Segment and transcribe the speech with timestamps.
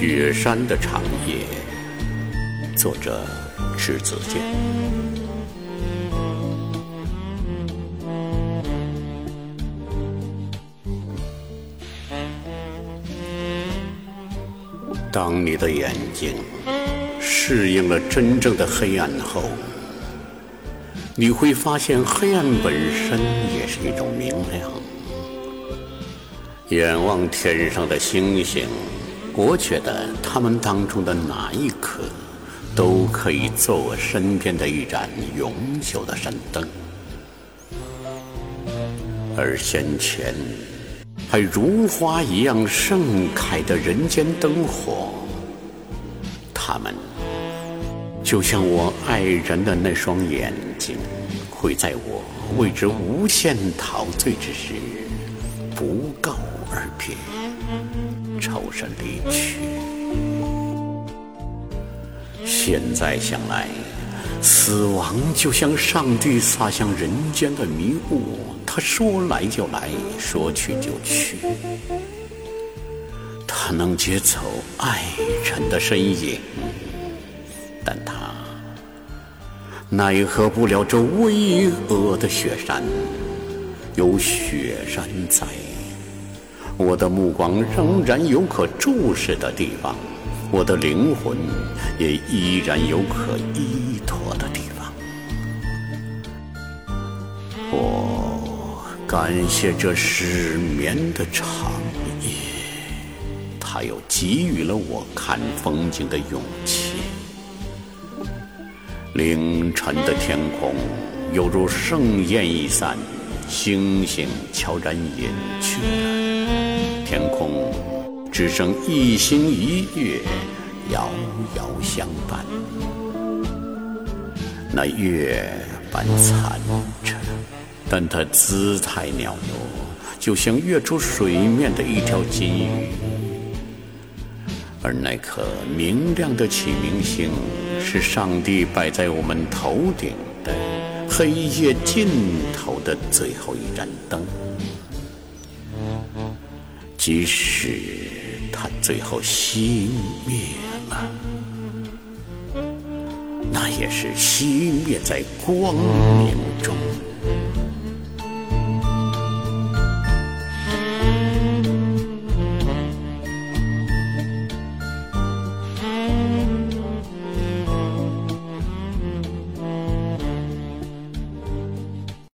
[0.00, 1.44] 雪山的长夜，
[2.76, 3.20] 作者
[3.76, 4.40] 迟子建。
[15.10, 16.36] 当你的眼睛
[17.20, 19.42] 适应了真正的黑暗后，
[21.16, 23.18] 你会发现黑暗本身
[23.52, 24.70] 也是一种明亮。
[26.68, 28.68] 眼望天上的星星，
[29.40, 32.02] 我觉得他们当中的哪一颗，
[32.74, 36.68] 都可以做我身边的一盏永久的神灯。
[39.36, 40.34] 而先前
[41.30, 45.14] 还如花一样盛开的人间灯火，
[46.52, 46.92] 他们
[48.24, 50.96] 就像我爱人的那双眼睛，
[51.48, 52.24] 会在我
[52.58, 54.74] 为之无限陶醉之时，
[55.76, 56.34] 不告。
[56.70, 57.16] 而别，
[58.38, 59.56] 抽身离去。
[62.44, 63.66] 现在想来，
[64.40, 71.38] 死亡就像上帝撒向人间的迷雾，他说来就来，说去就去。
[73.46, 74.38] 他能劫走
[74.78, 75.02] 爱
[75.44, 76.40] 人的身影，
[77.84, 78.14] 但他
[79.90, 82.82] 奈何不了这巍峨的雪山，
[83.94, 85.46] 有雪山在。
[86.78, 89.96] 我的目光仍然有可注视的地方，
[90.52, 91.36] 我的灵魂
[91.98, 94.92] 也依然有可依托的地方。
[97.72, 101.48] 我感谢这失眠的长
[102.22, 102.30] 夜，
[103.58, 106.92] 它又给予了我看风景的勇气。
[109.14, 110.76] 凌晨的天空
[111.32, 112.96] 犹如盛宴一散，
[113.48, 115.28] 星星悄然隐
[115.60, 116.57] 去了。
[118.38, 120.20] 只剩一星一月，
[120.92, 121.10] 遥
[121.56, 122.46] 遥相伴。
[124.72, 125.42] 那月
[125.90, 126.60] 半残
[127.02, 127.16] 着，
[127.90, 129.54] 但它姿态袅娜，
[130.20, 132.68] 就像跃出水面的一条金鱼。
[134.84, 135.44] 而那颗
[135.76, 137.30] 明亮的启明星，
[137.80, 140.12] 是上帝摆在我们头顶
[140.44, 140.54] 的
[141.10, 142.06] 黑夜尽
[142.56, 144.22] 头的最后一盏灯。
[146.96, 147.80] 即使
[148.60, 149.86] 他最后熄
[150.26, 150.56] 灭
[150.90, 151.08] 了，
[153.52, 156.74] 那也是熄灭在光明中。